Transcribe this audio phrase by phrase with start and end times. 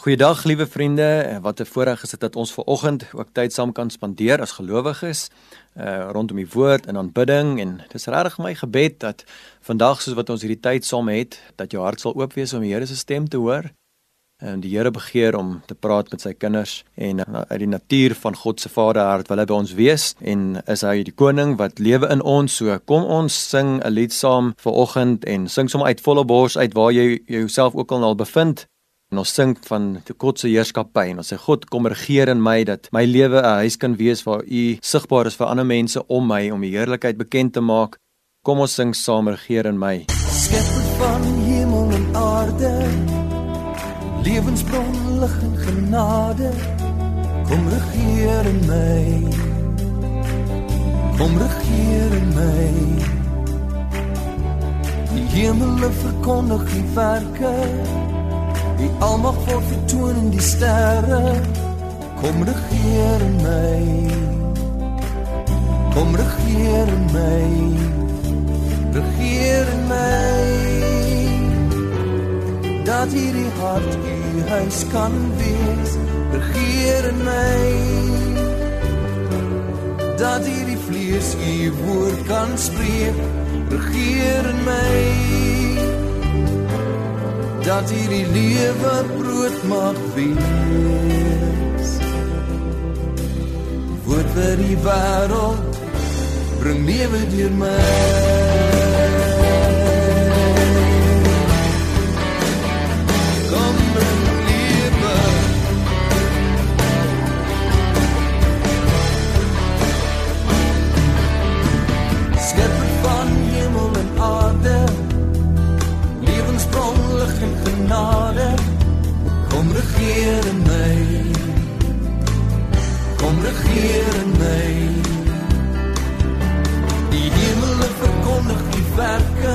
[0.00, 3.72] Goeiedag liewe vriende, wat 'n voorreg is dit dat ons ver oggend ook tyd saam
[3.72, 5.28] kan spandeer as gelowiges
[5.76, 9.24] uh rondom die woord en aanbidding en dis regtig my gebed dat
[9.60, 12.60] vandag soos wat ons hierdie tyd saam het, dat jou hart sal oop wees om
[12.60, 13.70] die Here se stem te hoor.
[14.38, 18.14] En die Here begeer om te praat met sy kinders en uh, uit die natuur
[18.14, 21.78] van God se Vaderhart wil hy by ons wees en is hy die koning wat
[21.78, 22.56] lewe in ons.
[22.56, 26.56] So kom ons sing 'n lied saam ver oggend en sing sommer uit volle bors
[26.56, 28.66] uit waar jy jouself ook al bevind.
[29.10, 32.38] En ons sing van die God se heerskappy en ons sê God kom regeer in
[32.38, 35.98] my dat my lewe 'n huis kan wees waar U sigbaar is vir ander mense
[36.06, 37.98] om my om die heerlikheid bekend te maak.
[38.46, 40.06] Kom ons sing saam regeer in my.
[40.30, 42.72] Skepper van hemel en aarde.
[44.22, 46.50] Lewensbron lig en genade.
[47.48, 49.02] Kom regeer in my.
[51.18, 52.70] Kom regeer in my.
[55.14, 58.19] Die hemel verkondig U werke.
[58.80, 61.34] Die almag word vertoon in die sterre.
[62.20, 63.80] Kom regeer in my.
[65.92, 67.42] Kom regeer in my.
[68.96, 70.48] Regeer in my.
[72.88, 75.94] Dat hierdie hart u huis kan wees.
[76.32, 77.62] Regeer in my.
[80.16, 83.24] Dat hierdie vlees u woord kan spreek.
[83.68, 85.59] Regeer in my
[87.64, 91.90] dat hierdie lewe brood mag wees.
[94.04, 95.80] Woord vir die wêreld
[96.60, 98.39] bring lewe deur my.
[120.00, 120.96] Regeer in my.
[123.16, 124.72] Kom regeer in my.
[127.10, 129.54] Die hemel verkondig die werke.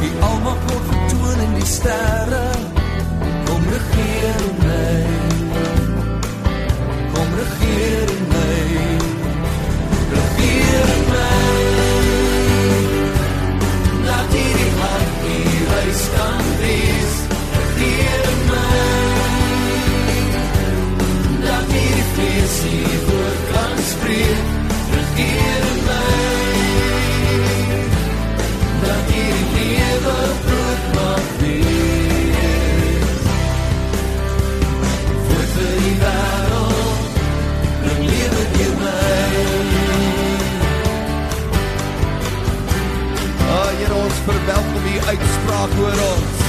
[0.00, 2.46] Die almag word vertoon in die sterre.
[3.46, 5.02] Kom regeer in my.
[7.14, 8.97] Kom regeer in my.
[45.08, 46.46] Uitspraak oor ons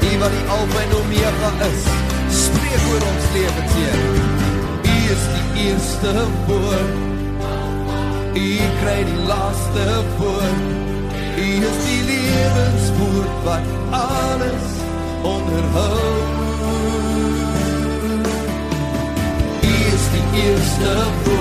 [0.00, 1.86] Die wat die Alpha en Omega is
[2.36, 4.00] spreek oor ons lewens, Heer.
[4.82, 6.12] U is die eerste
[6.46, 6.96] woord.
[8.36, 8.48] U
[8.80, 9.86] kry die laaste
[10.18, 10.66] woord.
[11.36, 14.68] U is die lewenswoord wat alles
[15.22, 16.12] onderhou.
[19.62, 20.94] U is die eerste
[21.24, 21.35] woord.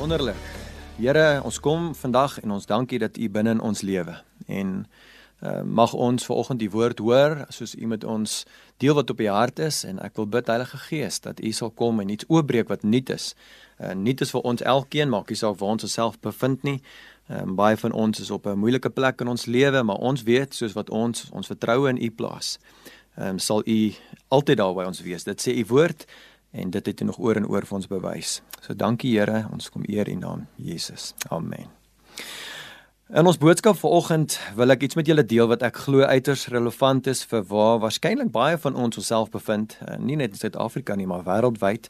[0.00, 0.36] Wonderlik.
[0.96, 4.14] Here, ons kom vandag en ons dankie dat U binne in ons lewe
[4.48, 4.70] en
[5.44, 8.38] uh, mag ons vanoggend die woord hoor soos U met ons
[8.80, 11.74] deel wat op U hart is en ek wil bid Heilige Gees dat U sal
[11.76, 13.34] kom en iets oopbreek wat nuut is.
[13.76, 16.78] Uh, nuut is vir ons elkeen, maak nie saak waar ons osself bevind nie.
[17.28, 20.56] Um, baie van ons is op 'n moeilike plek in ons lewe, maar ons weet
[20.56, 22.56] soos wat ons ons vertroue in U plaas.
[23.18, 23.92] Ehm um, sal U
[24.28, 25.28] altyd daar by ons wees.
[25.28, 26.06] Dit sê U woord
[26.50, 28.38] en dit het U nog oor en oor vir ons bewys.
[28.60, 31.14] So dankie Here, ons kom eer U naam, Jesus.
[31.28, 31.70] Amen.
[33.10, 37.08] In ons boodskap vanoggend wil ek iets met julle deel wat ek glo uiters relevant
[37.10, 41.06] is vir waar waarskynlik baie van ons onsself bevind, eh, nie net in Suid-Afrika nie,
[41.10, 41.88] maar wêreldwyd.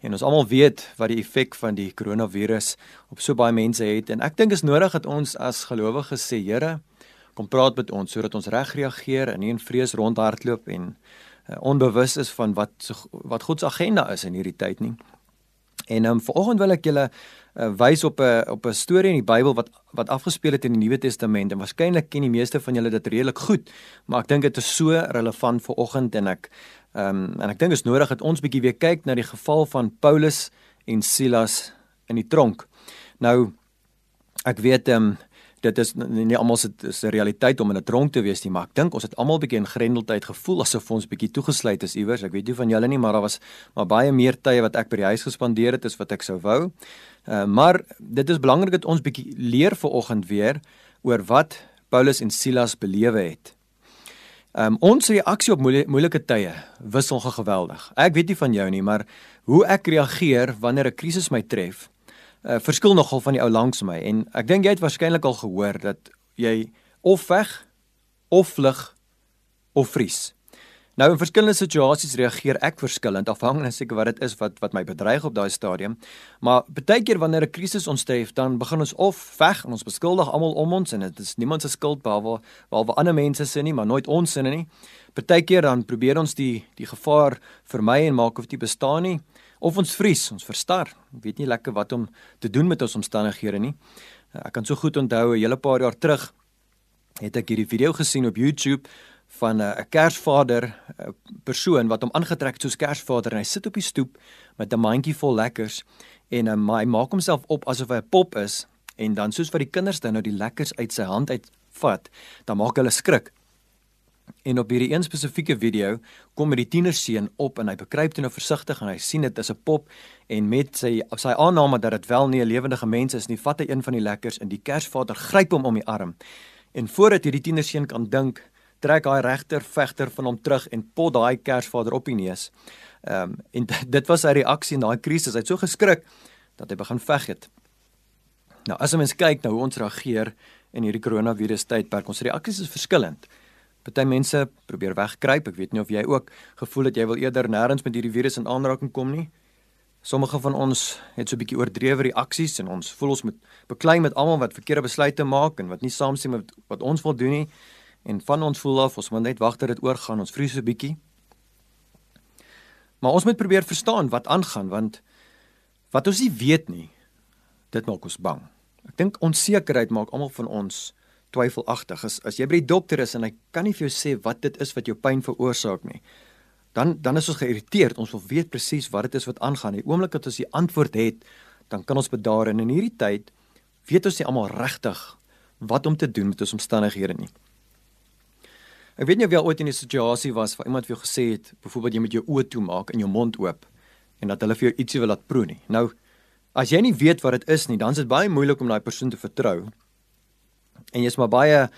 [0.00, 2.76] En ons almal weet wat die effek van die koronavirus
[3.12, 6.40] op so baie mense het en ek dink is nodig dat ons as gelowiges sê,
[6.40, 6.80] Here,
[7.34, 10.96] kom praat met ons sodat ons reg reageer en nie in vrees rondhardloop en
[11.60, 14.94] onbewus is van wat wat God se agenda is in hierdie tyd nie.
[15.86, 19.32] En um, vanoggend wil ek julle uh, wys op 'n op 'n storie in die
[19.32, 22.74] Bybel wat wat afgespeel het in die Nuwe Testament en waarskynlik ken die meeste van
[22.74, 23.70] julle dit redelik goed,
[24.06, 26.50] maar ek dink dit is so relevant vir oggend en ek
[26.94, 29.66] um, en ek dink dit is nodig dat ons bietjie weer kyk na die geval
[29.66, 30.50] van Paulus
[30.86, 31.72] en Silas
[32.08, 32.66] in die tronk.
[33.18, 33.52] Nou
[34.44, 35.16] ek weet ehm um,
[35.64, 38.44] dit is nie, nie almal se is 'n realiteit om in 'n tronk te wees
[38.44, 41.82] nie, maar ek dink ons het almal bietjie in grendeltyd gevoel asof ons bietjie toegesluit
[41.82, 42.22] is iewers.
[42.22, 43.40] Ek weet nie van julle nie, maar daar was
[43.74, 46.38] maar baie meer tye wat ek by die huis gespandeer het as wat ek sou
[46.38, 46.70] wou.
[47.26, 50.60] Uh, maar dit is belangrik dat ons bietjie leer vir oggend weer
[51.02, 51.58] oor wat
[51.88, 53.54] Paulus en Silas belewe het.
[54.54, 57.88] Um, ons reaksie op moeilike tye wissel geweldig.
[57.98, 59.02] Ek weet nie van jou nie, maar
[59.50, 61.90] hoe ek reageer wanneer 'n krisis my tref,
[62.44, 65.38] uh, verskil nogal van die ou langs my en ek dink jy het waarskynlik al
[65.40, 66.70] gehoor dat jy
[67.02, 67.50] of veg
[68.28, 68.94] of vlug
[69.74, 70.32] of vries.
[70.94, 74.84] Nou in verskillende situasies reageer ek verskillend afhangende seker wat dit is wat wat my
[74.86, 75.96] bedreig op daai stadium.
[76.38, 79.82] Maar baie keer wanneer 'n krisis ons tref, dan begin ons of veg en ons
[79.82, 82.40] beskuldig almal om ons en dit is niemand se skuld behalwe
[82.70, 84.66] behalwe ander mense se nie, maar nooit ons se nie.
[85.14, 89.20] Baie keer dan probeer ons die die gevaar vermy en maak of dit bestaan nie
[89.64, 90.92] of ons vries, ons verstar.
[91.24, 92.08] Weet nie lekker wat om
[92.38, 93.74] te doen met ons omstandighede nie.
[94.34, 96.32] Ek kan so goed onthou 'n hele paar jaar terug
[97.20, 98.88] het ek hierdie video gesien op YouTube
[99.38, 100.74] van 'n Kersvader
[101.44, 104.18] persoon wat hom aangetrek het soos Kersvader en hy sit op die stoep
[104.58, 105.84] met 'n mandjie vol lekkers
[106.30, 108.66] en um, hy maak homself op asof hy 'n pop is
[108.96, 112.08] en dan soos wat die kinders dan nou die lekkers uit sy hand uitvat,
[112.44, 113.32] dan maak hulle skrik.
[114.44, 115.98] En op hierdie een spesifieke video
[116.34, 119.38] kom met die tienerseun op en hy bekruip toe nou versigtig en hy sien dit
[119.38, 119.88] is 'n pop
[120.28, 123.58] en met sy sy aanname dat dit wel nie 'n lewendige mens is nie, vat
[123.58, 126.16] hy een van die lekkers en die Kersvader gryp hom om die arm.
[126.72, 131.12] En voordat hierdie tienerseun kan dink, trek daai regter vegter van hom terug en pot
[131.12, 132.50] daai Kersvader op die neus.
[133.02, 133.66] Ehm um, en
[133.96, 135.32] dit was sy reaksie na daai krisis.
[135.32, 136.04] Hy het so geskrik
[136.56, 137.48] dat hy begin veg het.
[138.68, 140.34] Nou as 'n mens kyk na hoe ons reageer
[140.72, 143.26] in hierdie koronavirus tydperk, ons reaksies is verskillend.
[143.84, 145.48] Party mense probeer wegkruip.
[145.48, 146.30] Ek weet nie of jy ook
[146.62, 149.28] gevoel het jy wil eerder nêrens met hierdie virus in aanraking kom nie.
[150.04, 153.38] Sommige van ons het so 'n bietjie oordrewe reaksies en ons voel ons moet
[153.68, 157.14] beklei met almal wat verkeerde besluite maak en wat nie saamstem met wat ons wil
[157.14, 157.48] doen nie.
[158.04, 160.20] En van ons voel af ons moet net wag dat dit oorgaan.
[160.20, 160.96] Ons vrees so 'n bietjie.
[162.98, 165.02] Maar ons moet probeer verstaan wat aangaan want
[165.90, 166.90] wat ons nie weet nie,
[167.70, 168.40] dit maak ons bang.
[168.88, 170.92] Ek dink onsekerheid maak almal van ons
[171.34, 172.04] twyfelagtig.
[172.06, 174.42] As as jy by die dokter is en hy kan nie vir jou sê wat
[174.46, 176.00] dit is wat jou pyn veroorsaak nie,
[176.74, 177.98] dan dan is ons geïrriteerd.
[177.98, 179.78] Ons wil weet presies wat dit is wat aangaan.
[179.78, 181.24] Die oomblik dat ons die antwoord het,
[181.68, 183.32] dan kan ons bedaar en in hierdie tyd
[183.90, 185.00] weet ons nie almal regtig
[185.58, 187.30] wat om te doen met ons omstandighede nie.
[188.94, 191.30] Ek weet nie of jy ooit in 'n situasie was waar iemand vir jou gesê
[191.32, 193.66] het, byvoorbeeld jy moet jou oë toemaak en jou mond oop
[194.20, 195.60] en dat hulle vir jou ietsie wil laat proe nie.
[195.68, 195.90] Nou,
[196.54, 198.80] as jy nie weet wat dit is nie, dan is dit baie moeilik om daai
[198.80, 199.68] persoon te vertrou
[200.94, 201.70] en jy's maar baie uh,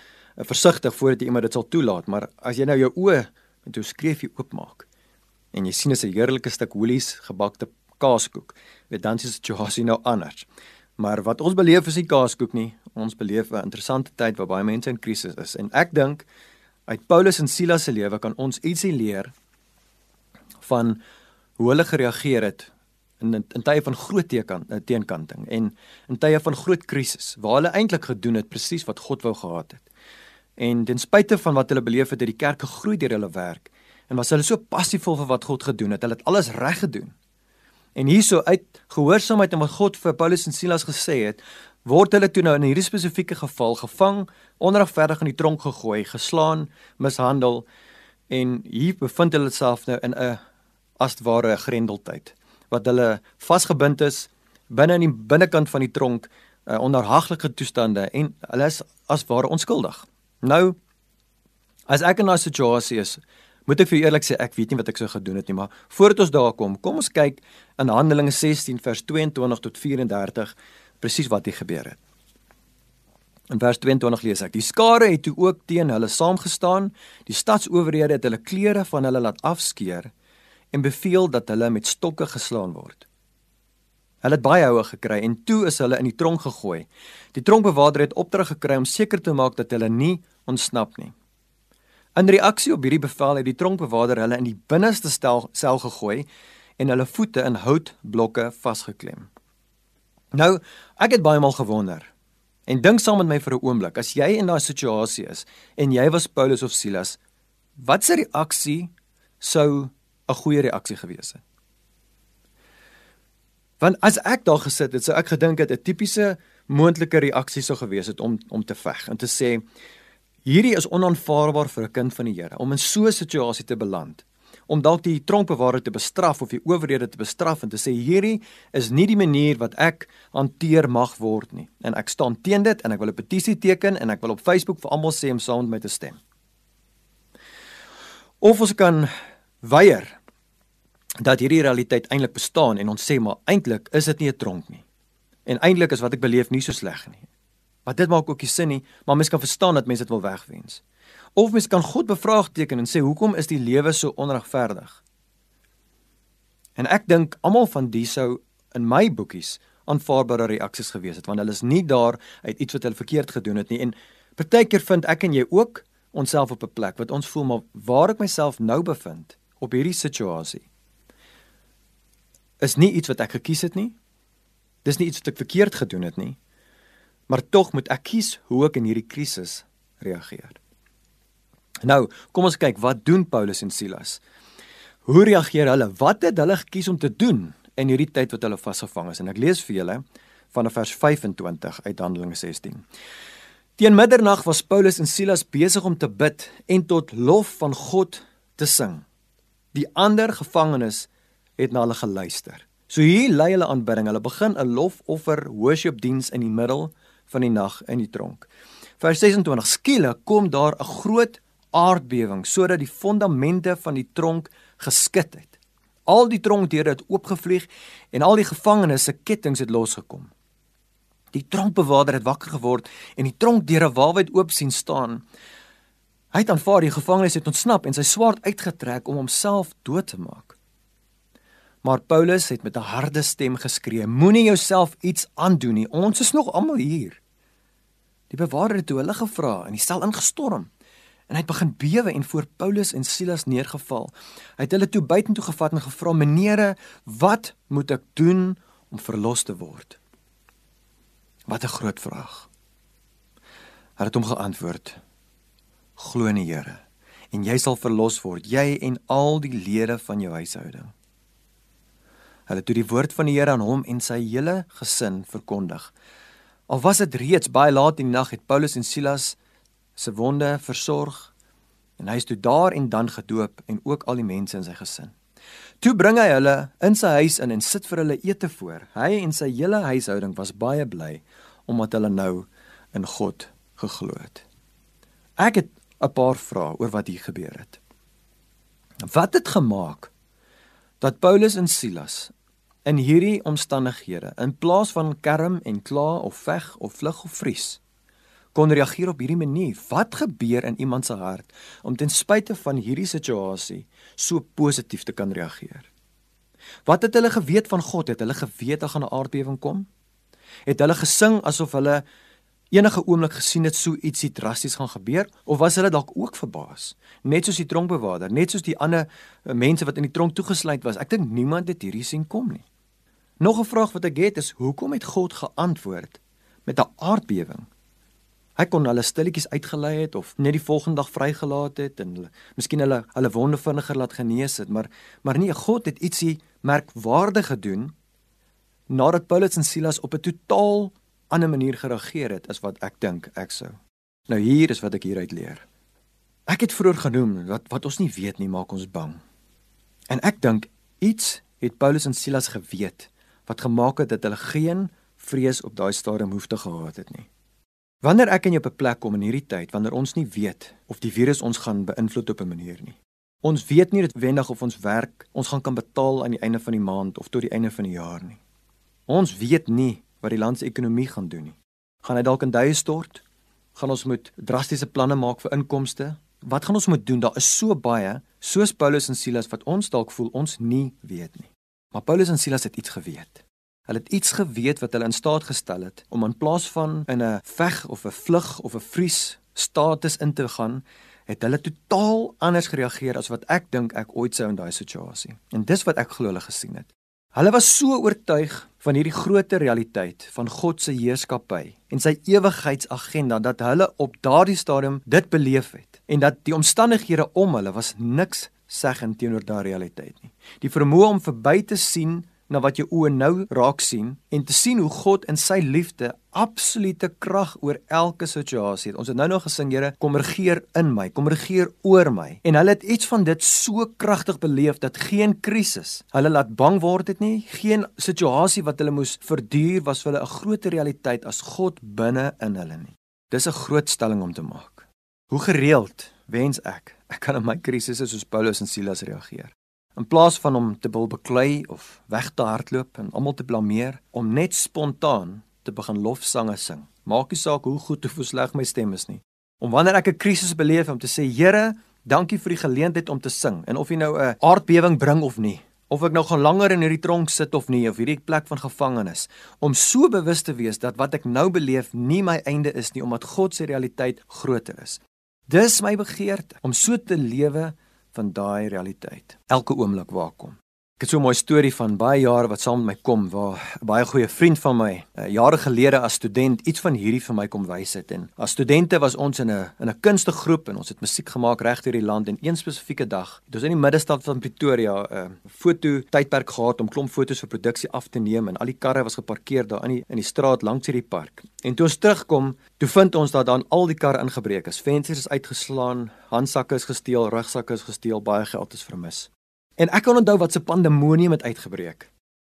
[0.45, 3.23] versigtig voordat jy iemand dit sal toelaat, maar as jy nou jou oë
[3.65, 4.85] met jou skreefie oopmaak
[5.57, 8.53] en jy sien 'n heerlike stuk holies gebakte kaaskoek,
[8.89, 10.45] weet dan is die situasie nou anders.
[10.97, 12.75] Maar wat ons beleef is nie kaaskoek nie.
[12.93, 16.25] Ons beleef 'n interessante tyd waar baie mense in krisis is en ek dink
[16.85, 19.31] uit Paulus en Silas se lewe kan ons ietsie leer
[20.59, 21.01] van
[21.57, 22.71] hoe hulle gereageer het
[23.19, 25.69] in in tye van groot teenkant eh, teenkanting en
[26.07, 29.71] in tye van groot krisis waar hulle eintlik gedoen het presies wat God wou gehad
[29.71, 29.83] het.
[30.55, 33.71] En ten spyte van wat hulle beleef het, het die kerk gegroei deur hulle werk
[34.07, 36.01] en was hulle so passievol vir wat God gedoen het.
[36.01, 37.11] Hulle het alles reg gedoen.
[37.97, 41.41] En hierso uit gehoorsaamheid aan wat God vir Paulus en Silas gesê het,
[41.87, 44.25] word hulle toe nou in hierdie spesifieke geval gevang,
[44.57, 47.65] onregverdig in die tronk gegooi, geslaan, mishandel
[48.27, 50.39] en hier bevind hulle self nou in 'n
[50.99, 52.33] as ware grendeltyd
[52.73, 54.27] wat hulle vasgebind is
[54.67, 59.25] binne in die binnekant van die tronk uh, onder haglike toestande en hulle is as
[59.29, 60.05] ware onskuldig.
[60.41, 60.75] Nou
[61.87, 63.17] as ek in 'n situasie is,
[63.65, 65.71] moet ek vir eerlik sê ek weet nie wat ek sou gedoen het nie, maar
[65.89, 67.39] voordat ons daar kom, kom ons kyk
[67.79, 70.55] in Handelinge 16 vers 22 tot 34
[70.99, 71.99] presies wat hier gebeur het.
[73.49, 76.91] In vers 22 lees ek: Die skare het toe ook teen hulle saamgestaan,
[77.25, 80.11] die stadsowerhede het hulle klere van hulle laat afskeer
[80.71, 83.07] en beveel dat hulle met stokke geslaan word.
[84.25, 86.85] Hulle het baie houe gekry en toe is hulle in die tronk gegooi.
[87.37, 90.17] Die tronkbewaarder het opdrag gekry om seker te maak dat hulle nie
[90.49, 91.13] ontsnap nie.
[92.17, 96.25] In reaksie op hierdie bevel het die tronkbewaarder hulle in die binneste stel sel gegooi
[96.81, 99.29] en hulle voete in houtblokke vasgeklem.
[100.33, 100.57] Nou,
[100.99, 102.01] ek het baie maal gewonder.
[102.67, 105.45] En dink saam met my vir 'n oomblik, as jy in daai situasie is
[105.77, 107.17] en jy was Paulus of Silas,
[107.75, 108.89] watse reaksie
[109.39, 109.89] sou
[110.27, 111.41] 'n goeie reaksie gewees het?
[113.79, 117.77] Want as ek daar gesit het, sou ek gedink het 'n tipiese moontlike reaksie sou
[117.77, 119.61] gewees het om om te veg en te sê
[120.43, 123.77] hierdie is onaanvaarbaar vir 'n kind van die Here om in so 'n situasie te
[123.77, 124.25] beland
[124.67, 128.41] om dalk die tronkbewaarder te bestraf of die owerhede te bestraf en te sê hierdie
[128.71, 132.81] is nie die manier wat ek hanteer mag word nie en ek staan teen dit
[132.81, 135.39] en ek wil 'n petisie teken en ek wil op Facebook vir almal sê om
[135.39, 136.19] saam met my te stem.
[138.39, 139.07] Of ons kan
[139.61, 140.16] weier
[141.21, 144.69] dat hierdie realiteit eintlik bestaan en ons sê maar eintlik is dit nie 'n tronk
[144.69, 144.83] nie.
[145.45, 147.27] En eintlik is wat ek beleef nie so sleg nie.
[147.83, 150.21] Maar dit maak ook nie sin nie, maar mens kan verstaan dat mense dit wil
[150.21, 150.83] wegwens.
[151.33, 155.03] Of mens kan God bevraagteken en sê hoekom is die lewe so onregverdig?
[156.73, 158.41] En ek dink almal van die sou
[158.75, 162.87] in my boekies aanvaarbare reaksies gewees het want hulle is nie daar uit iets wat
[162.87, 163.93] hulle verkeerd gedoen het nie en
[164.39, 168.09] partykeer vind ek en jy ook onsself op 'n plek wat ons voel maar waar
[168.09, 170.67] ek myself nou bevind op hierdie situasie
[172.63, 173.91] is nie iets wat ek gekies het nie.
[174.87, 176.35] Dis nie iets wat ek verkeerd gedoen het nie.
[177.27, 179.61] Maar tog moet ek kies hoe ek in hierdie krisis
[180.03, 180.55] reageer.
[181.85, 184.17] Nou, kom ons kyk wat doen Paulus en Silas.
[185.07, 185.89] Hoe reageer hulle?
[185.99, 189.21] Wat het hulle gekies om te doen in hierdie tyd wat hulle vasgevang is?
[189.21, 189.99] En ek lees vir julle
[190.55, 192.79] van vers 25 uit Handelinge 16.
[193.77, 198.23] Teen middernag was Paulus en Silas besig om te bid en tot lof van God
[198.57, 199.03] te sing.
[199.77, 201.05] Die ander gevangenes
[201.57, 202.67] het na hulle geluister.
[202.87, 204.07] So hier lei hulle aanbidding.
[204.07, 206.93] Hulle begin 'n lofoffer worship diens in die middel
[207.25, 208.47] van die nag in die tronk.
[208.97, 211.39] Vers 26: Skielik kom daar 'n groot
[211.71, 215.59] aardbewing sodat die fondamente van die tronk geskit het.
[216.03, 217.67] Al die tronkdeure het oopgevlieg
[218.09, 220.29] en al die gevangenes se kettinge het losgekom.
[221.31, 225.27] Die tronkbewaarder het wakker geword en die tronkdeure waarwyd oop sien staan.
[226.31, 230.19] Hy het aanvaar die gevangenes het ontsnap en sy swaard uitgetrek om homself dood te
[230.19, 230.56] maak.
[231.87, 235.89] Maar Paulus het met 'n harde stem geskree: Moenie jouself iets aandoen nie.
[235.89, 237.21] Ons is nog almal hier.
[238.27, 240.71] Die bewaarder het toe hulle gevra en die sel ingestorm.
[241.27, 244.09] En hy het begin bewe en voor Paulus en Silas neergeval.
[244.55, 248.57] Hy het hulle toe buitentoe gevat en gevra: "Meneere, wat moet ek doen
[248.89, 249.99] om verlos te word?"
[251.45, 252.49] Wat 'n groot vraag.
[253.93, 254.99] Hy het hom geantwoord:
[255.93, 256.79] "Glo in die Here
[257.29, 260.96] en jy sal verlos word, jy en al die lede van jou huishouding."
[262.47, 265.91] Hulle het die woord van die Here aan hom en sy hele gesin verkondig.
[266.67, 269.35] Al was dit reeds baie laat in die nag, het Paulus en Silas
[269.95, 271.33] se wonde versorg
[271.97, 274.75] en hy is toe daar en dan gedoop en ook al die mense in sy
[274.77, 275.11] gesin.
[275.79, 278.87] Toe bring hy hulle in sy huis in en sit vir hulle ete voor.
[278.95, 281.17] Hy en sy hele huishouding was baie bly
[281.67, 282.45] omdat hulle nou
[282.95, 283.49] in God
[283.81, 284.43] geglo het.
[285.37, 285.69] Ek het
[286.01, 287.79] 'n paar vrae oor wat hier gebeur het.
[289.13, 290.11] Wat het gemaak
[290.99, 292.31] dat Paulus en Silas
[292.87, 297.65] in hierdie omstandighede in plaas van kerm en kla of veg of vlug of vries
[298.57, 299.77] kon reageer op hierdie manier.
[299.91, 301.53] Wat gebeur in iemand se hart
[301.85, 303.83] om ten spyte van hierdie situasie
[304.15, 305.83] so positief te kan reageer?
[306.89, 308.07] Wat het hulle geweet van God?
[308.07, 309.85] Het hulle geweet dat gaan 'n aardbewing kom?
[310.65, 312.03] Het hulle gesing asof hulle
[312.69, 316.95] enige oomblik gesien het so ietsie drasties gaan gebeur of was hulle dalk ook verbaas?
[317.21, 319.07] Net soos die tronkbewaarder net soos die ander
[319.43, 320.97] eh, mense wat in die tronk toegesluit was.
[320.97, 322.65] Ek dink niemand het hierdie sien kom nie
[323.37, 326.19] Nog 'n vraag wat ek het is hoekom het God geantwoord
[326.63, 327.65] met 'n aardbewing?
[328.57, 332.29] Hy kon hulle stilletjies uitgelei het of net die volgende dag vrygelaat het en hulle
[332.55, 334.89] miskien hulle hulle wonde vinniger laat genees het, maar
[335.21, 337.93] maar nee, God het ietsie merkwaardig gedoen
[338.85, 340.91] nadat Paulus en Silas op 'n totaal
[341.27, 343.71] ander manier gereageer het as wat ek dink ek sou.
[344.27, 345.67] Nou hier is wat ek hieruit leer.
[346.43, 349.13] Ek het vroeër genoem wat wat ons nie weet nie maak ons bang.
[350.07, 350.65] En ek dink
[350.99, 353.09] iets het Paulus en Silas geweet
[353.47, 357.27] wat gemaak het dat hulle geen vrees op daai stadium hoef te gehad het nie.
[358.05, 360.75] Wanneer ek en jy op 'n plek kom in hierdie tyd wanneer ons nie weet
[360.85, 362.95] of die virus ons gaan beïnvloed op 'n manier nie.
[363.41, 366.71] Ons weet nie noodwendig of ons werk ons gaan kan betaal aan die einde van
[366.71, 368.39] die maand of tot die einde van die jaar nie.
[369.05, 371.55] Ons weet nie wat die land se ekonomie gaan doen nie.
[372.03, 373.23] Gaan hy dalk in duie stort?
[373.73, 376.17] Gaan ons moet drastiese planne maak vir inkomste?
[376.39, 377.19] Wat gaan ons moet doen?
[377.19, 381.39] Daar is so baie, soos Paulus en Silas wat ons dalk voel ons nie weet
[381.39, 381.49] nie.
[381.93, 383.45] Maar Paulus en Silas het iets geweet.
[383.87, 387.23] Hulle het iets geweet wat hulle in staat gestel het om in plaas van in
[387.23, 390.83] 'n veg of 'n vlug of 'n vries status in te gaan,
[391.25, 395.37] het hulle totaal anders gereageer as wat ek dink ek ooit sou in daai situasie.
[395.49, 396.93] En dis wat ek glo hulle gesien het.
[397.37, 403.39] Hulle was so oortuig van hierdie groter realiteit van God se heerskappy en sy ewigheidsagenda
[403.39, 407.93] dat hulle op daardie stadium dit beleef het en dat die omstandighede om hulle was
[407.97, 410.31] niks seggend teenoor daardie realiteit nie.
[410.59, 414.55] Die vermoë om verby te sien na wat jou oë nou raak sien en te
[414.55, 418.99] sien hoe God in sy liefde absolute krag oor elke situasie het.
[418.99, 422.39] Ons het nou nog gesing, Here, kom regeer in my, kom regeer oor my.
[422.47, 426.79] En hulle het iets van dit so kragtig beleef dat geen krisis hulle laat bang
[426.83, 427.41] word het nie.
[427.59, 432.33] Geen situasie wat hulle moes verduur was vir hulle 'n groter realiteit as God binne
[432.39, 432.95] in hulle nie.
[433.31, 434.87] Dis 'n groot stelling om te maak.
[435.29, 439.51] Hoe gereeld wens ek ek kan in my krisisse soos Paulus en Silas reageer.
[439.97, 444.01] In plaas van om te wil beklei of weg te hardloop en almal te blameer,
[444.11, 446.83] om net spontaan te begin lofsange sing.
[447.03, 449.21] Maak nie saak hoe goed of hoe sleg my stem is nie.
[449.63, 451.73] Om wanneer ek 'n krisis beleef om te sê, Here,
[452.05, 455.37] dankie vir die geleentheid om te sing en of jy nou 'n aardbewing bring of
[455.37, 458.47] nie, of ek nou gaan langer in hierdie tronk sit of nie, of hierdie plek
[458.47, 459.27] van gevangenis,
[459.59, 463.03] om so bewus te wees dat wat ek nou beleef nie my einde is nie
[463.03, 464.99] omdat God se realiteit groter is.
[465.47, 467.69] Dis my begeerte om so te lewe
[468.17, 469.37] van daai realiteit.
[469.47, 470.57] Elke oomblik waar kom.
[470.97, 473.61] Ek het so 'n mooi storie van baie jare wat saam met my kom waar
[473.81, 477.35] 'n baie goeie vriend van my uh, jare gelede as student iets van hierdie vir
[477.35, 480.77] my kom wys het en as studente was ons in 'n in 'n kunstegroep en
[480.77, 483.69] ons het musiek gemaak reg deur die land en een spesifieke dag het ons in
[483.69, 488.07] die middestad van Pretoria 'n uh, foto tydperk gehad om klomp fotos vir produksie af
[488.07, 490.87] te neem en al die karre was geparkeer daar in die in die straat langs
[490.87, 491.43] hierdie park.
[491.63, 494.81] En toe ons terugkom, toe vind ons dat dan al die karre ingebreek is.
[494.81, 499.29] Vensters is uitgeslaan, handsakke is gesteel, rugsakke is gesteel, baie geld is vermis.
[499.77, 502.07] En ek kan onthou wat se pandemonium het uitgebreek.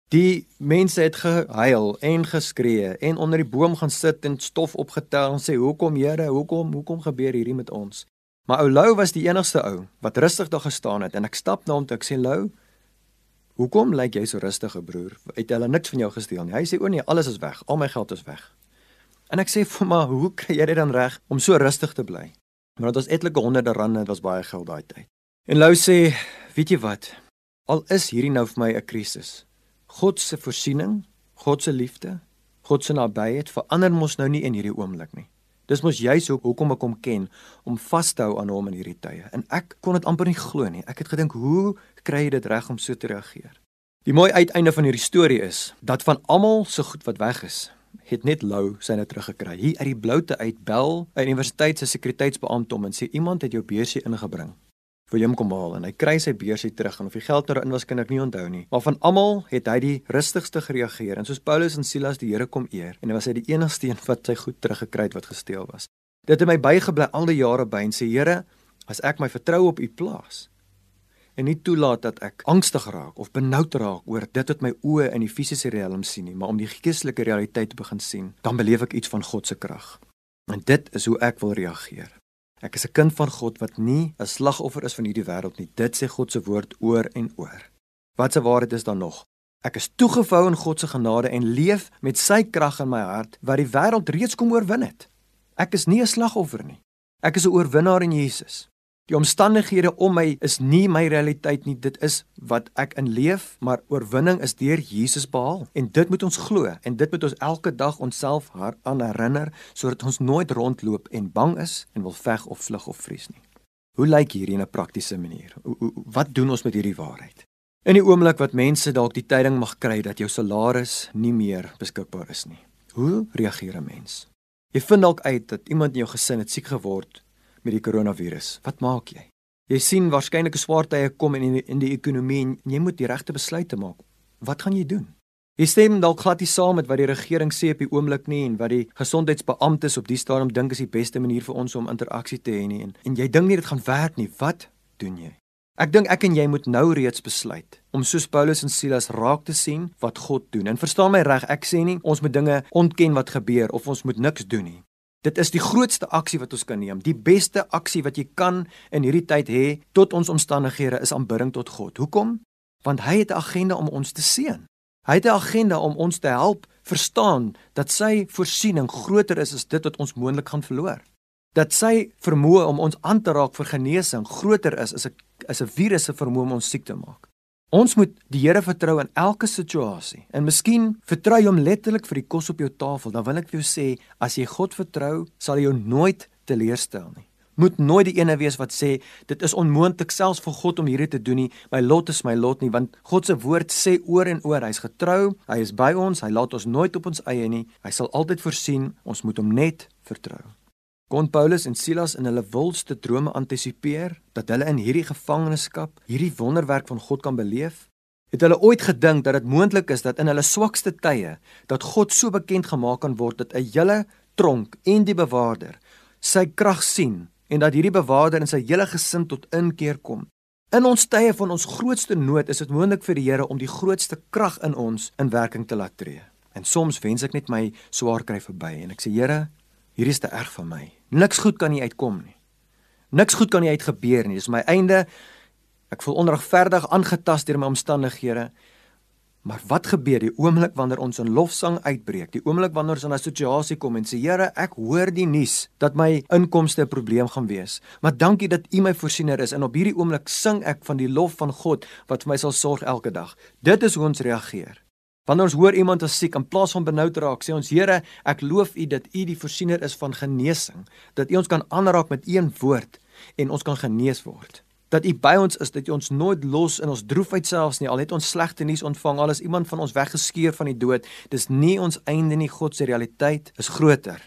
[0.09, 5.35] Die mense het gehuil en geskree en onder die boom gaan sit en stof opgetel
[5.35, 8.07] en sê hoekom Here, hoekom, hoekom gebeur hierdie met ons?
[8.49, 11.67] Maar ou Lou was die enigste ou wat rustig daar gestaan het en ek stap
[11.69, 12.49] na hom toe ek sê Lou,
[13.61, 15.13] hoekom lyk jy so rustig, broer?
[15.37, 16.57] Het hulle niks van jou gesteel nie?
[16.57, 17.61] Hy sê o nee, alles is weg.
[17.69, 18.41] Al my geld is weg.
[19.29, 22.01] En ek sê vir my, hoe kry jy dit dan reg om so rustig te
[22.01, 22.31] bly?
[22.81, 25.05] Want dit was etlike honderde rande, dit was baie geld daai tyd.
[25.49, 26.11] En Lou sê,
[26.53, 27.07] weet jy wat?
[27.73, 29.45] Al is hierdie nou vir my 'n krisis.
[29.97, 32.19] God se voorsiening, God se liefde,
[32.61, 35.25] God se nabyheid verander mos nou nie in hierdie oomblik nie.
[35.65, 37.29] Dis mos juis hoe hoekom ek hom ken
[37.65, 39.25] om vas te hou aan hom in hierdie tye.
[39.33, 40.83] En ek kon dit amper nie glo nie.
[40.85, 43.59] Ek het gedink, hoe kry jy dit reg om so te reageer?
[44.05, 47.71] Die mooi uiteinde van hierdie storie is dat van almal se goed wat weg is,
[48.03, 49.57] het net Lou syne teruggekry.
[49.57, 53.51] Hier uit die bloute uit bel 'n universiteit se sekuriteitsbeampte om en sê iemand het
[53.51, 54.53] jou beursie ingebring
[55.11, 57.63] wil hom kom haal en hy kry sy beursie terug en of die geld nou
[57.63, 58.65] in was kan ek nie onthou nie.
[58.71, 62.45] Maar van almal het hy die rustigste gereageer en soos Paulus en Silas die Here
[62.45, 65.31] kom eer en hy was hy die enigste een wat sy goed teruggekry het wat
[65.31, 65.89] gesteel was.
[66.27, 68.43] Dit het my bygebly al die jare by en sê Here,
[68.89, 70.47] as ek my vertrou op U plaas
[71.39, 75.07] en nie toelaat dat ek angstig raak of benoud raak oor dit wat my oë
[75.15, 78.59] in die fisiese riem sien nie, maar om die geestelike realiteit te begin sien, dan
[78.59, 79.97] beleef ek iets van God se krag.
[80.51, 82.18] En dit is hoe ek wil reageer.
[82.61, 85.71] Ek is 'n kind van God wat nie 'n slagoffer is van hierdie wêreld nie.
[85.75, 87.69] Dit sê God se woord oor en oor.
[88.15, 89.25] Wat se waarheid is dan nog?
[89.63, 93.37] Ek is toegevou in God se genade en leef met sy krag in my hart
[93.41, 95.09] wat die wêreld reeds kom oorwin het.
[95.57, 96.79] Ek is nie 'n slagoffer nie.
[97.21, 98.68] Ek is 'n oorwinnaar in Jesus.
[99.09, 101.73] Die omstandighede om my is nie my realiteit nie.
[101.73, 102.19] Dit is
[102.51, 105.63] wat ek in leef, maar oorwinning is deur Jesus behaal.
[105.73, 110.05] En dit moet ons glo en dit moet ons elke dag onsself aan herinner sodat
[110.05, 113.41] ons nooit rondloop en bang is en wil veg of vlug of vrees nie.
[113.97, 115.55] Hoe lyk hierdie in 'n praktiese manier?
[116.05, 117.47] Wat doen ons met hierdie waarheid?
[117.85, 121.73] In die oomblik wat mense dalk die tyding mag kry dat jou salaris nie meer
[121.79, 122.61] beskikbaar is nie.
[122.93, 124.27] Hoe reageer 'n mens?
[124.71, 127.23] Jy vind dalk uit dat iemand in jou gesin het siek geword
[127.63, 128.59] met die koronavirus.
[128.63, 129.29] Wat maak jy?
[129.69, 132.97] Jy sien waarskynlik 'n swaar tye kom in die, in die ekonomie en jy moet
[132.97, 134.01] die regte besluite maak.
[134.39, 135.07] Wat gaan jy doen?
[135.59, 138.45] Jy stem dalk glad nie saam met wat die regering sê op die oomblik nie
[138.45, 141.89] en wat die gesondheidsbeamptes op die stadium dink is die beste manier vir ons om
[141.91, 144.29] interaksie te hê nie en, en jy dink nie dit gaan werk nie.
[144.39, 145.33] Wat doen jy?
[145.79, 149.45] Ek dink ek en jy moet nou reeds besluit om soos Paulus en Silas raak
[149.47, 150.67] te sien wat God doen.
[150.67, 154.03] En verstaan my reg, ek sê nie ons moet dinge ontken wat gebeur of ons
[154.03, 154.81] moet niks doen nie.
[155.21, 157.01] Dit is die grootste aksie wat ons kan neem.
[157.03, 158.63] Die beste aksie wat jy kan
[158.95, 161.99] in hierdie tyd hê tot ons omstandighede is aanbidding tot God.
[161.99, 162.39] Hoekom?
[162.87, 164.63] Want hy het 'n agenda om ons te seën.
[165.07, 169.65] Hy het 'n agenda om ons te help verstaan dat sy voorsiening groter is as
[169.65, 171.01] dit wat ons moontlik gaan verloor.
[171.53, 175.15] Dat sy vermoë om ons aan te raak vir genesing groter is as 'n
[175.47, 177.28] as 'n virus se vermoë om ons siek te maak.
[177.69, 180.23] Ons moet die Here vertrou in elke situasie.
[180.33, 183.13] En miskien vertrou jy hom letterlik vir die kos op jou tafel.
[183.13, 183.85] Dan wil ek vir jou sê,
[184.17, 187.27] as jy God vertrou, sal hy jou nooit teleurstel nie.
[187.61, 188.95] Moet nooit die ene wees wat sê
[189.29, 191.49] dit is onmoontlik selfs vir God om hierdie te doen nie.
[191.69, 194.81] My lot is my lot nie, want God se woord sê oor en oor, hy's
[194.81, 197.67] getrou, hy is by ons, hy laat ons nooit op ons eie nie.
[197.85, 198.95] Hy sal altyd voorsien.
[199.05, 200.41] Ons moet hom net vertrou.
[201.09, 206.29] Kon Paulus en Silas in hulle wildste drome antisipeer dat hulle in hierdie gevangenskap hierdie
[206.37, 207.87] wonderwerk van God kan beleef?
[208.29, 212.13] Het hulle ooit gedink dat dit moontlik is dat in hulle swakste tye dat God
[212.13, 214.05] so bekend gemaak kan word dat 'n hele
[214.37, 215.79] tronk en die bewaarder
[216.21, 220.27] sy krag sien en dat hierdie bewaarder en sy hele gesin tot inkeer kom?
[220.69, 223.67] In ons tye van ons grootste nood is dit moontlik vir die Here om die
[223.67, 226.21] grootste krag in ons in werking te laat tree.
[226.53, 229.49] En soms wens ek net my swaar kry verby en ek sê Here,
[229.99, 230.83] hierdie is te erg vir my.
[231.11, 232.35] Niks goed kan nie uitkom nie.
[233.11, 234.37] Niks goed kan nie uitgebeur nie.
[234.39, 235.05] Dis my einde.
[235.89, 238.49] Ek voel onregverdig aangetast deur my omstandighede.
[239.47, 242.33] Maar wat gebeur die oomblik wanneer ons in lofsang uitbreek?
[242.35, 245.69] Die oomblik wanneer ons in 'n situasie kom en sê Here, ek hoor die nuus
[245.79, 247.81] dat my inkomste 'n probleem gaan wees.
[248.01, 251.09] Maar dankie dat U my voorsiener is en op hierdie oomblik sing ek van die
[251.09, 253.35] lof van God wat vir my sal sorg elke dag.
[253.61, 254.88] Dit is hoe ons reageer.
[255.27, 258.41] Wanneer ons hoor iemand is siek, in plaas van benoud raak, sê ons Here, ek
[258.41, 260.87] loof U dat U die voorsiener is van genesing,
[261.19, 262.97] dat U ons kan aanraak met een woord
[263.37, 264.63] en ons kan genees word.
[264.89, 267.89] Dat U by ons is, dat U ons nooit los in ons droefheid selfs nie,
[267.91, 271.05] al het ons slegte nuus ontvang, al is iemand van ons weggeskeur van die dood,
[271.29, 274.17] dis nie ons einde nie, God se realiteit is groter.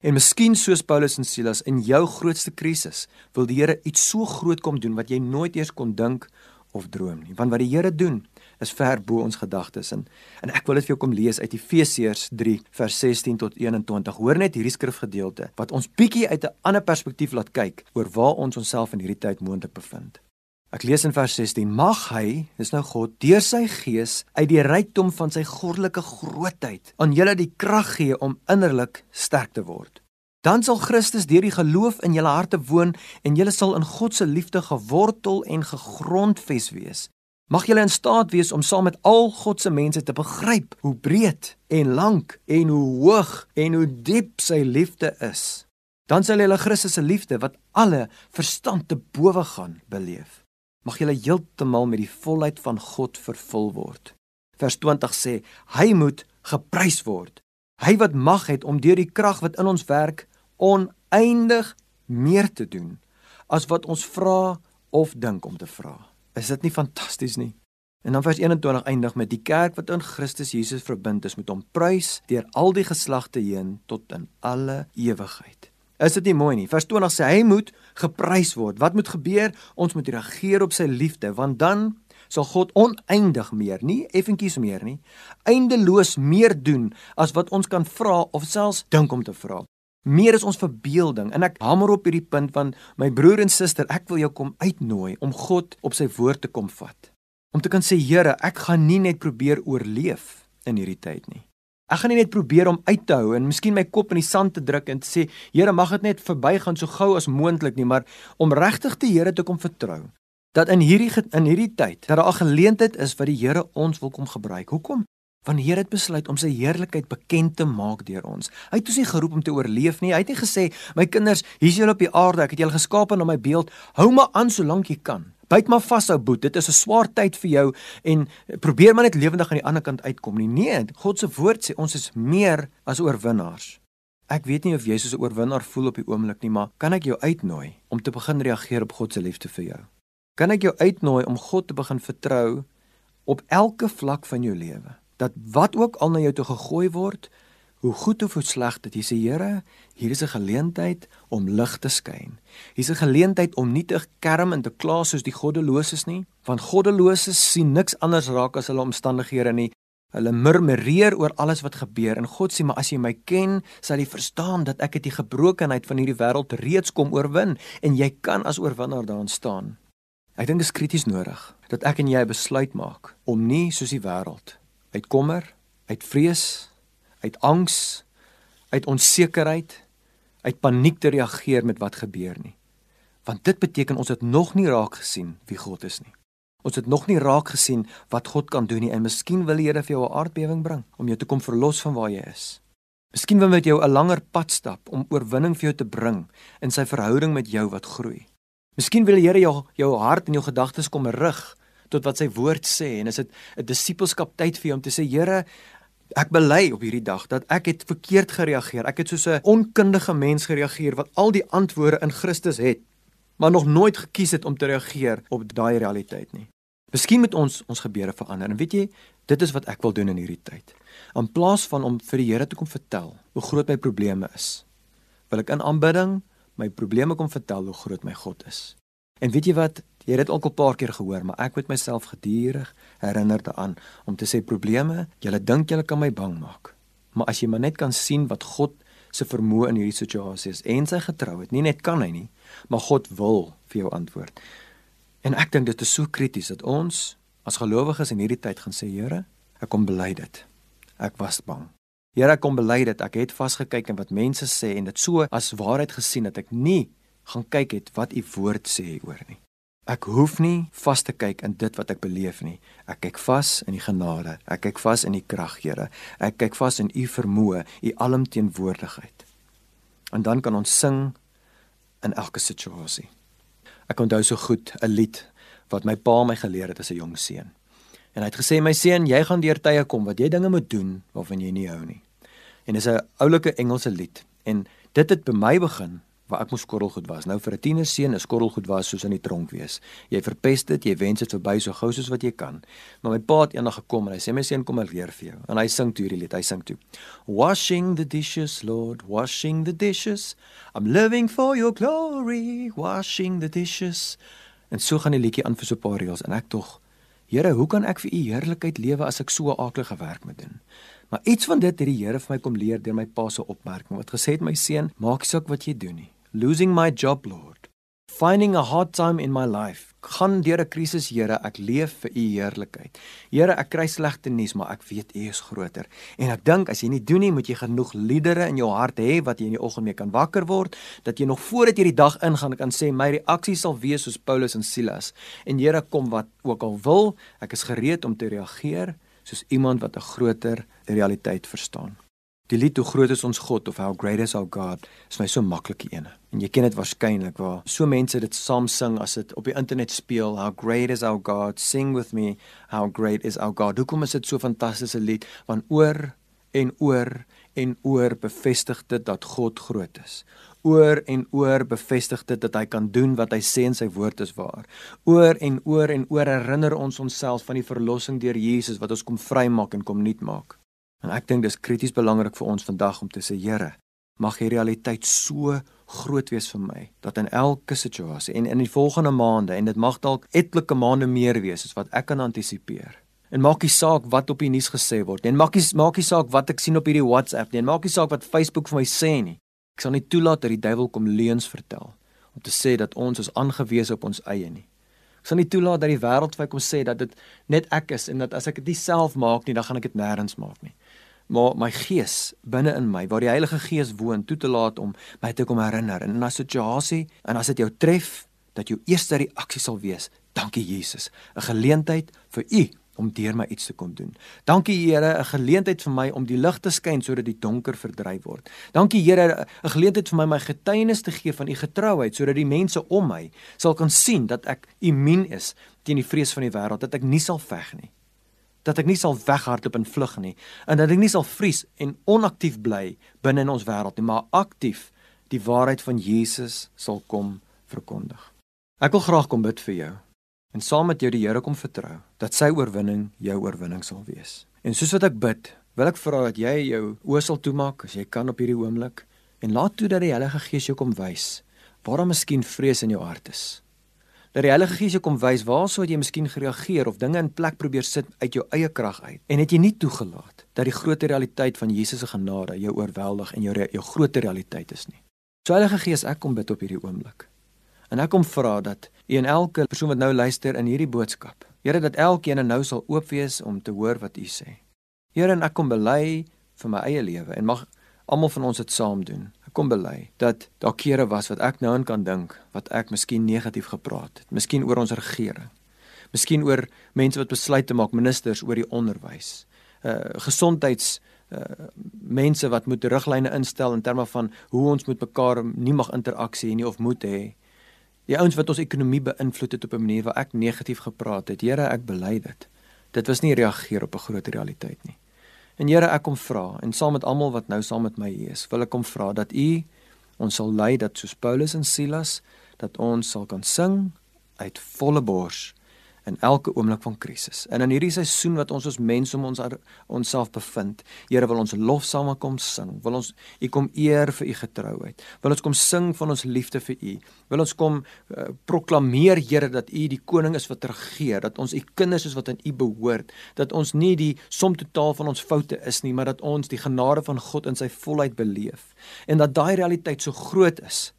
[0.00, 4.28] En miskien soos Paulus en Silas in jou grootste krisis, wil die Here iets so
[4.28, 6.28] groot kom doen wat jy nooit eers kon dink
[6.76, 7.34] of droom nie.
[7.36, 8.22] Want wat die Here doen,
[8.60, 10.06] is ver bo ons gedagtes en
[10.44, 14.16] en ek wil dit vir jou kom lees uit Efesiërs 3 vers 16 tot 21.
[14.16, 18.34] Hoor net hierdie skrifgedeelte wat ons bietjie uit 'n ander perspektief laat kyk oor waar
[18.34, 20.20] ons onsself in hierdie tyd moontlik bevind.
[20.70, 24.62] Ek lees in vers 16: Mag hy, dis nou God, deur sy gees uit die
[24.62, 29.98] rykdom van sy goddelike grootheid aan julle die krag gee om innerlik sterk te word.
[30.46, 32.94] Dan sal Christus deur die geloof in julle harte woon
[33.26, 37.08] en julle sal in God se liefde gewortel en gegrondves wees.
[37.50, 40.94] Mag julle in staat wees om saam met al God se mense te begryp hoe
[40.94, 45.66] breed en lank en hoe hoog en hoe diep sy liefde is.
[46.06, 50.44] Dan sal julle Christus se liefde wat alle verstand te bowe gaan beleef.
[50.86, 54.14] Mag julle heeltemal met die volheid van God vervul word.
[54.58, 55.34] Vers 20 sê:
[55.74, 57.42] Hy moet geprys word.
[57.82, 61.74] Hy wat mag het om deur die krag wat in ons werk oneindig
[62.06, 63.00] meer te doen
[63.50, 64.60] as wat ons vra
[64.94, 66.09] of dink om te vra.
[66.38, 67.54] Is dit nie fantasties nie?
[68.02, 71.50] En dan vers 21 eindig met die kerk wat in Christus Jesus verbind is met
[71.52, 75.68] hom prys deur al die geslagte heen tot in alle ewigheid.
[76.00, 76.68] Is dit nie mooi nie?
[76.68, 78.78] Vers 20 sê hy moet geprys word.
[78.80, 79.52] Wat moet gebeur?
[79.76, 81.90] Ons moet reageer op sy liefde want dan
[82.30, 85.00] sal God oneindig meer, nie effentjies meer nie,
[85.50, 89.64] eindeloos meer doen as wat ons kan vra of selfs dink om te vra.
[90.08, 93.84] Meer is ons verbeelding en ek hamer op hierdie punt van my broer en suster,
[93.92, 97.10] ek wil jou kom uitnooi om God op sy woord te kom vat.
[97.52, 101.42] Om te kan sê Here, ek gaan nie net probeer oorleef in hierdie tyd nie.
[101.92, 104.24] Ek gaan nie net probeer om uit te hou en miskien my kop in die
[104.24, 107.76] sand te druk en te sê Here, mag dit net verbygaan so gou as moontlik
[107.76, 108.08] nie, maar
[108.40, 110.06] om regtig die Here te kom vertrou.
[110.56, 114.00] Dat in hierdie in hierdie tyd dat daar 'n geleentheid is wat die Here ons
[114.00, 114.70] wil kom gebruik.
[114.70, 115.04] Hoekom?
[115.48, 118.50] Want die Here het besluit om sy heerlikheid bekend te maak deur ons.
[118.70, 120.12] Hy het ons nie geroep om te oorleef nie.
[120.12, 122.42] Hy het nie gesê, "My kinders, hier's julle op die aarde.
[122.42, 123.70] Ek het julle geskaap na my beeld.
[123.94, 125.32] Hou maar aan solank jy kan.
[125.48, 126.42] Byt maar vas, ou boet.
[126.42, 127.74] Dit is 'n swaar tyd vir jou
[128.04, 128.28] en
[128.60, 131.74] probeer maar net lewendig aan die ander kant uitkom nie." Nee, God se woord sê
[131.74, 133.80] ons is meer as oorwinnaars.
[134.28, 136.92] Ek weet nie of jy soos 'n oorwinnaar voel op die oomblik nie, maar kan
[136.92, 139.80] ek jou uitnooi om te begin reageer op God se liefde vir jou?
[140.36, 142.64] Kan ek jou uitnooi om God te begin vertrou
[143.24, 144.99] op elke vlak van jou lewe?
[145.20, 147.28] Dat wat ook al na jou toe gegooi word,
[147.80, 149.62] hoe goed of hoe sleg dit jy sê Here,
[149.94, 152.38] hier is 'n geleentheid om lig te skyn.
[152.74, 156.60] Hier's 'n geleentheid om nie te kerm en te kla soos die goddeloses nie, want
[156.60, 159.72] goddeloses sien niks anders raak as hulle omstandighede nie.
[160.12, 163.98] Hulle murmureer oor alles wat gebeur en God sê maar as jy my ken, sal
[163.98, 168.42] jy verstaan dat ek die gebrokenheid van hierdie wêreld reeds kom oorwin en jy kan
[168.42, 169.76] as oorwinnaar daar staan.
[170.36, 173.70] Ek dink dit is krities nodig dat ek en jy 'n besluit maak om nie
[173.70, 174.59] soos die wêreld
[174.90, 175.54] uit kommer,
[175.86, 176.70] uit vrees,
[177.20, 178.04] uit angs,
[178.68, 179.86] uit onsekerheid,
[180.40, 182.56] uit paniek te reageer met wat gebeur nie.
[183.24, 186.14] Want dit beteken ons het nog nie raak gesien wie God is nie.
[186.62, 189.68] Ons het nog nie raak gesien wat God kan doen nie en miskien wil die
[189.68, 192.60] Here vir jou 'n aardbewing bring om jou te kom verlos van waar jy is.
[193.12, 196.30] Miskien wil hy met jou 'n langer pad stap om oorwinning vir jou te bring
[196.60, 198.26] in sy verhouding met jou wat groei.
[198.76, 201.56] Miskien wil die Here jou jou hart en jou gedagtes kom rig
[201.90, 204.90] tot wat sy woord sê en is dit 'n disippelskap tyd vir jou om te
[204.90, 205.44] sê Here
[206.18, 208.86] Ek bely op hierdie dag dat ek het verkeerd gereageer.
[208.86, 212.80] Ek het soos 'n onkundige mens gereageer wat al die antwoorde in Christus het,
[213.36, 216.48] maar nog nooit gekies het om te reageer op daai realiteit nie.
[216.90, 218.50] Miskien moet ons ons gebeure verander.
[218.50, 218.88] En weet jy,
[219.26, 220.74] dit is wat ek wil doen in hierdie tyd.
[221.14, 224.64] In plaas van om vir die Here te kom vertel hoe groot my probleme is,
[225.30, 226.22] wil ek in aanbidding
[226.60, 228.76] my probleme kom vertel hoe groot my God is.
[229.20, 229.82] En weet jy wat?
[230.10, 233.74] Jy het dit al 'n paar keer gehoor, maar ek moet myself gedurig herinner daaraan
[234.04, 236.74] om te sê probleme, julle dink julle kan my bang maak.
[237.12, 238.72] Maar as jy maar net kan sien wat God
[239.10, 242.30] se vermoë in hierdie situasie is en sy getrouheid, nie net kan hy nie,
[242.68, 244.40] maar God wil vir jou antwoord.
[245.22, 248.72] En ek dink dit is so krities dat ons as gelowiges in hierdie tyd gaan
[248.72, 249.24] sê, Here,
[249.60, 250.46] ek kom bely dit.
[250.98, 251.68] Ek was bang.
[252.16, 253.00] Here, ek kom bely dit.
[253.00, 256.50] Ek het vasgekyk in wat mense sê en dit so as waarheid gesien dat ek
[256.50, 256.90] nie
[257.22, 259.38] gaan kyk het wat u woord sê oor nie.
[259.88, 262.58] Ek hoef nie vas te kyk in dit wat ek beleef nie.
[262.90, 264.36] Ek kyk vas in die genade.
[264.44, 265.88] Ek kyk vas in die krag, Here.
[266.20, 269.24] Ek kyk vas in u vermoë, u alomteenwoordigheid.
[270.12, 271.14] En dan kan ons sing
[272.04, 273.08] in elke situasie.
[273.88, 275.24] Ek onthou so goed 'n lied
[275.70, 277.50] wat my pa my geleer het as 'n jong seun.
[278.14, 280.70] En hy het gesê my seun, jy gaan deur tye kom wat jy dinge moet
[280.70, 282.02] doen waarvan jy nie hou nie.
[282.66, 286.64] En dis 'n oulike Engelse lied en dit het by my begin waar ek moes
[286.66, 287.26] korrelgoed was.
[287.26, 289.80] Nou vir 'n tienerseun is korrelgoed was soos in die tronk wees.
[290.10, 292.62] Jy verpest dit, jy wens dit verby so gou soos wat jy kan.
[293.02, 295.28] Maar my pa het eendag gekom en hy sê my seun kom ek leer vir
[295.28, 295.38] jou.
[295.48, 296.32] En hy sing toe hierdie lied.
[296.32, 296.76] Hy sing toe.
[297.26, 300.36] Washing the dishes, Lord, washing the dishes.
[300.74, 304.16] I'm living for your glory, washing the dishes.
[304.70, 306.80] En so gaan die liedjie aan vir so 'n paar reels en ek tog
[307.30, 310.60] Here, hoe kan ek vir u heerlikheid lewe as ek so aaklige werk moet doen?
[311.10, 313.46] Maar iets van dit het die Here vir my kom leer deur my pa se
[313.46, 317.26] opmerking wat gesê het my seun, maak saak wat jy doen nie losing my job
[317.26, 317.68] lord.
[318.06, 322.10] Finding a hard time in my life gaan deur 'n krisis Here ek leef vir
[322.10, 322.98] u heerlikheid.
[323.30, 325.86] Here ek kry slegte nuus maar ek weet u is groter.
[326.18, 328.98] En ek dink as jy nie doen nie moet jy genoeg liedere in jou hart
[328.98, 331.84] hê wat jy in die oggend mee kan wakker word dat jy nog voordat jy
[331.84, 335.12] die dag ingaan kan sê my reaksie sal wees soos Paulus en Silas.
[335.46, 339.80] En Here kom wat ook al wil ek is gereed om te reageer soos iemand
[339.80, 341.96] wat 'n groter realiteit verstaan
[342.50, 345.26] Die lied hoe groot is ons God of how great is our God is my
[345.30, 346.10] so maklike ene.
[346.34, 349.54] En jy ken dit waarskynlik waar so mense dit saam sing as dit op die
[349.54, 352.34] internet speel how great is our God sing with me
[352.74, 353.78] how great is our God.
[353.78, 356.16] Hoekom is dit so fantastiese lied want oor
[356.50, 357.22] en oor
[357.54, 360.24] en oor bevestig dit dat God groot is.
[360.66, 364.26] Oor en oor bevestig dit dat hy kan doen wat hy sê in sy woord
[364.26, 364.66] is waar.
[365.06, 369.06] Oor en oor en oor herinner ons onsself van die verlossing deur Jesus wat ons
[369.06, 370.59] kom vrymaak en kom nuut maak.
[371.00, 373.72] En ek dink dis krities belangrik vir ons vandag om te sê Here,
[374.20, 375.56] mag hierdie realiteit so
[375.90, 379.78] groot wees vir my dat in elke situasie en in die volgende maande en dit
[379.80, 382.98] mag dalk etlike maande meer wees as wat ek kan antisipeer.
[383.30, 385.32] En maak nie saak wat op die nuus gesê word nie.
[385.32, 387.62] En maak nie maak nie saak wat ek sien op hierdie WhatsApp nie.
[387.62, 389.38] En maak nie saak wat Facebook vir my sê nie.
[389.78, 391.94] Ek sal nie toelaat dat die duiwel kom leuns vertel
[392.34, 394.66] om te sê dat ons is aangewese op ons eie nie.
[395.22, 397.16] Ek sal nie toelaat dat die wêreld vir my kom sê dat dit
[397.50, 399.98] net ek is en dat as ek dit self maak nie, dan gaan ek dit
[399.98, 400.74] nêrens maak nie
[401.30, 404.94] maar my gees binne in my waar die Heilige Gees woon toe te laat om
[405.22, 409.16] my te kom herinner in 'n situasie en as dit jou tref dat jou eerste
[409.16, 413.94] reaksie sal wees dankie Jesus 'n geleentheid vir u om deur my iets te kom
[413.94, 414.14] doen.
[414.44, 418.24] Dankie Here, 'n geleentheid vir my om die lig te skyn sodat die donker verdryf
[418.24, 418.50] word.
[418.72, 422.46] Dankie Here, 'n geleentheid vir my my getuienis te gee van u getrouheid sodat die
[422.46, 426.50] mense om my sal kan sien dat ek immuun is teen die vrees van die
[426.50, 427.90] wêreld, dat ek nie sal veg nie
[428.68, 430.34] dat ek nie sal weghardloop en vlug nie
[430.66, 434.28] en dat ek nie sal vries en onaktief bly binne in ons wêreld nie maar
[434.36, 434.90] aktief
[435.30, 437.38] die waarheid van Jesus sal kom
[437.70, 438.20] verkondig.
[438.82, 439.92] Ek wil graag kom bid vir jou
[440.50, 444.44] en saam met jou die Here kom vertrou dat sy oorwinning jou oorwinning sal wees.
[444.66, 447.94] En soos wat ek bid, wil ek vra dat jy jou oë sal toemaak as
[447.94, 449.04] jy kan op hierdie oomblik
[449.40, 451.44] en laat toe dat die Heilige Gees jou kom wys
[451.86, 453.44] waar daar miskien vrees in jou hart is
[454.32, 457.56] dat die Heilige Gees jou kom wys waarso jy miskien gereageer of dinge in plek
[457.58, 461.02] probeer sit uit jou eie krag uit en het jy nie toegelaat dat die groot
[461.02, 465.02] realiteit van Jesus se genade jou oorweldig en jou jou groot realiteit is nie.
[465.48, 467.26] So Heilige Gees, ek kom bid op hierdie oomblik.
[467.90, 471.44] En ek kom vra dat U en elke persoon wat nou luister in hierdie boodskap,
[471.60, 474.60] Here dat elkeen nou sal oop wees om te hoor wat U sê.
[475.12, 476.24] Here, en ek kom bely
[476.62, 477.66] vir my eie lewe en mag
[478.06, 481.74] almal van ons dit saam doen kom bely dat daar kere was wat ek nou
[481.74, 485.50] aan kan dink wat ek miskien negatief gepraat het, miskien oor ons regering.
[486.12, 486.66] Miskien oor
[486.98, 489.46] mense wat besluit te maak, ministers oor die onderwys.
[489.82, 490.98] Uh gesondheids
[491.30, 491.68] uh
[492.00, 496.50] mense wat moet riglyne instel in terme van hoe ons met mekaar nie mag interaksie
[496.50, 497.20] hê nie of moet hê.
[498.10, 501.40] Die ouens wat ons ekonomie beïnvloed het op 'n manier waar ek negatief gepraat het.
[501.40, 502.48] Here, ek bely dit.
[502.90, 504.98] Dit was nie reageer op 'n groot realiteit nie.
[505.60, 508.32] En Here, ek kom vra en saam met almal wat nou saam met my hier
[508.32, 509.48] is, wil ek kom vra dat U
[510.20, 512.20] ons sal lei dat soos Paulus en Silas
[512.62, 513.90] dat ons sal kan sing
[514.40, 515.50] uit volle bors
[516.08, 517.44] in elke oomblik van krisis.
[517.50, 519.40] En in hierdie seisoen wat ons as mens om ons
[519.86, 522.78] onsself bevind, Here wil ons lofsame kom sing.
[522.84, 525.02] Wil ons U kom eer vir U getrouheid.
[525.22, 526.94] Wil ons kom sing van ons liefde vir U.
[527.32, 531.54] Wil ons kom uh, proklameer Here dat U die koning is wat regeer, dat ons
[531.56, 535.24] U kinders is wat aan U behoort, dat ons nie die som totaal van ons
[535.24, 538.70] foute is nie, maar dat ons die genade van God in sy volheid beleef.
[539.06, 540.90] En dat daai realiteit so groot is.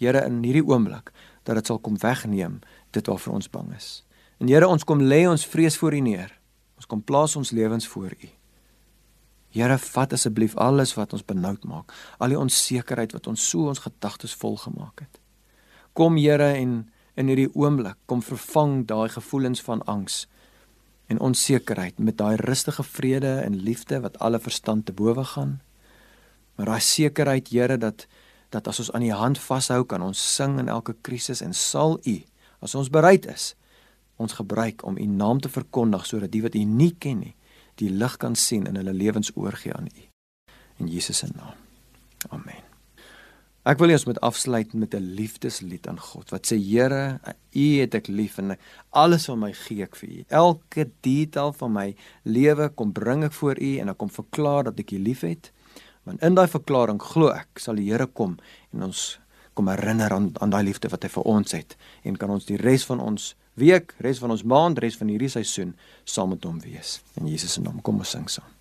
[0.00, 1.10] Here in hierdie oomblik
[1.44, 3.88] dat dit sal kom wegneem dit waarvoor ons bang is.
[4.40, 6.32] En Here, ons kom lê ons vrees voor U neer.
[6.80, 8.30] Ons kom plaas ons lewens voor U.
[9.50, 13.82] Here, vat asseblief alles wat ons benoud maak, al die onsekerheid wat ons so ons
[13.82, 15.20] gedagtes vol gemaak het.
[15.92, 16.84] Kom Here en
[17.18, 20.22] in hierdie oomblik kom vervang daai gevoelens van angs
[21.10, 25.58] en onsekerheid met daai rustige vrede en liefde wat alle verstand te bowe gaan.
[26.56, 28.06] Maar daai sekerheid Here dat
[28.50, 31.98] dat as ons aan U hand vashou kan ons sing in elke krisis en sal
[32.06, 32.16] U
[32.60, 33.54] as ons bereid is
[34.20, 37.34] ons gebruik om u naam te verkondig sodat die wat u nie ken nie
[37.80, 40.02] die lig kan sien in hulle lewens oorgee aan u.
[40.80, 41.56] In Jesus se naam.
[42.28, 42.66] Amen.
[43.68, 47.20] Ek wil eers met afsluit met 'n liefdeslied aan God wat sê Here
[47.52, 48.56] u het ek lief en
[48.90, 50.24] alles van my gee ek vir u.
[50.28, 54.78] Elke detail van my lewe kom bring ek voor u en ek kom verklaar dat
[54.78, 55.52] ek u liefhet.
[56.04, 58.38] Want in daai verklaring glo ek sal die Here kom
[58.72, 59.20] en ons
[59.60, 61.76] kom herinner aan aan daai liefde wat hy vir ons het
[62.08, 65.28] en kan ons die res van ons week, res van ons maand, res van hierdie
[65.28, 65.74] seisoen
[66.08, 67.00] saam met hom wees.
[67.20, 68.59] In Jesus se naam, kom ons sing saam.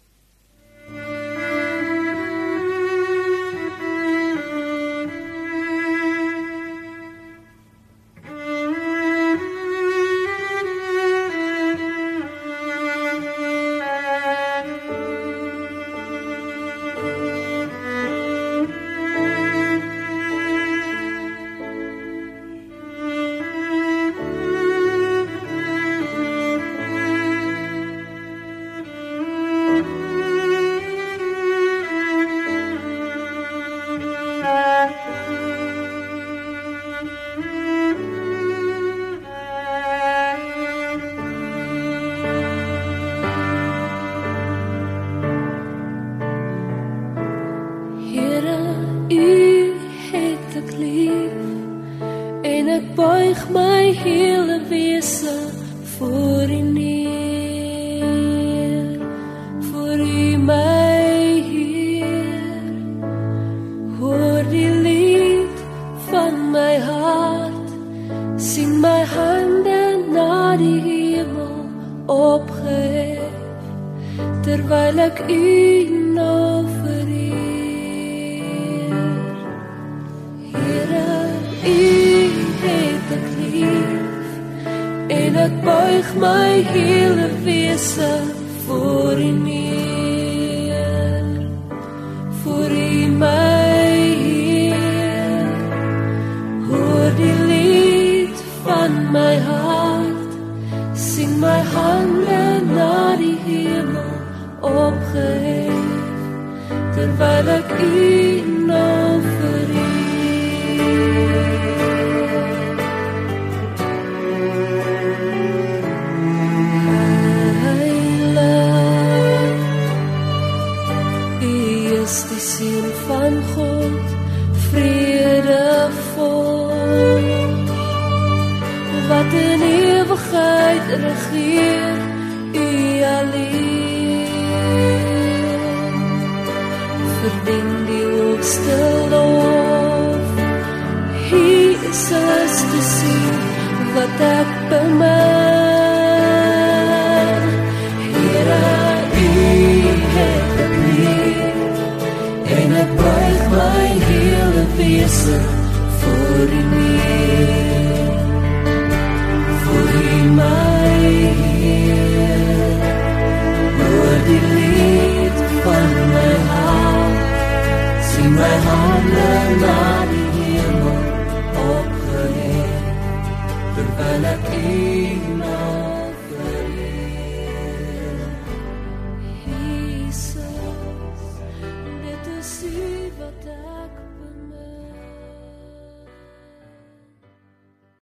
[123.55, 124.07] God
[124.69, 125.97] vredevol.
[129.07, 131.97] Wat in ewigheid regeer
[132.53, 132.67] u
[133.19, 134.27] alleen.
[137.19, 138.77] Verdien die hoogste
[139.09, 140.27] lof.
[141.29, 143.37] Hier is alles te sien
[143.93, 145.48] wat ek bemerk
[153.51, 155.39] my hele wese
[155.99, 158.11] voor U neer.
[159.61, 160.97] Voor U my
[161.41, 162.81] Heer,
[163.85, 167.17] oor die lied van my hart,
[168.11, 169.31] sien my hande
[169.63, 171.01] na die hemel
[171.69, 172.85] opgehef,
[173.75, 175.28] terwyl ek U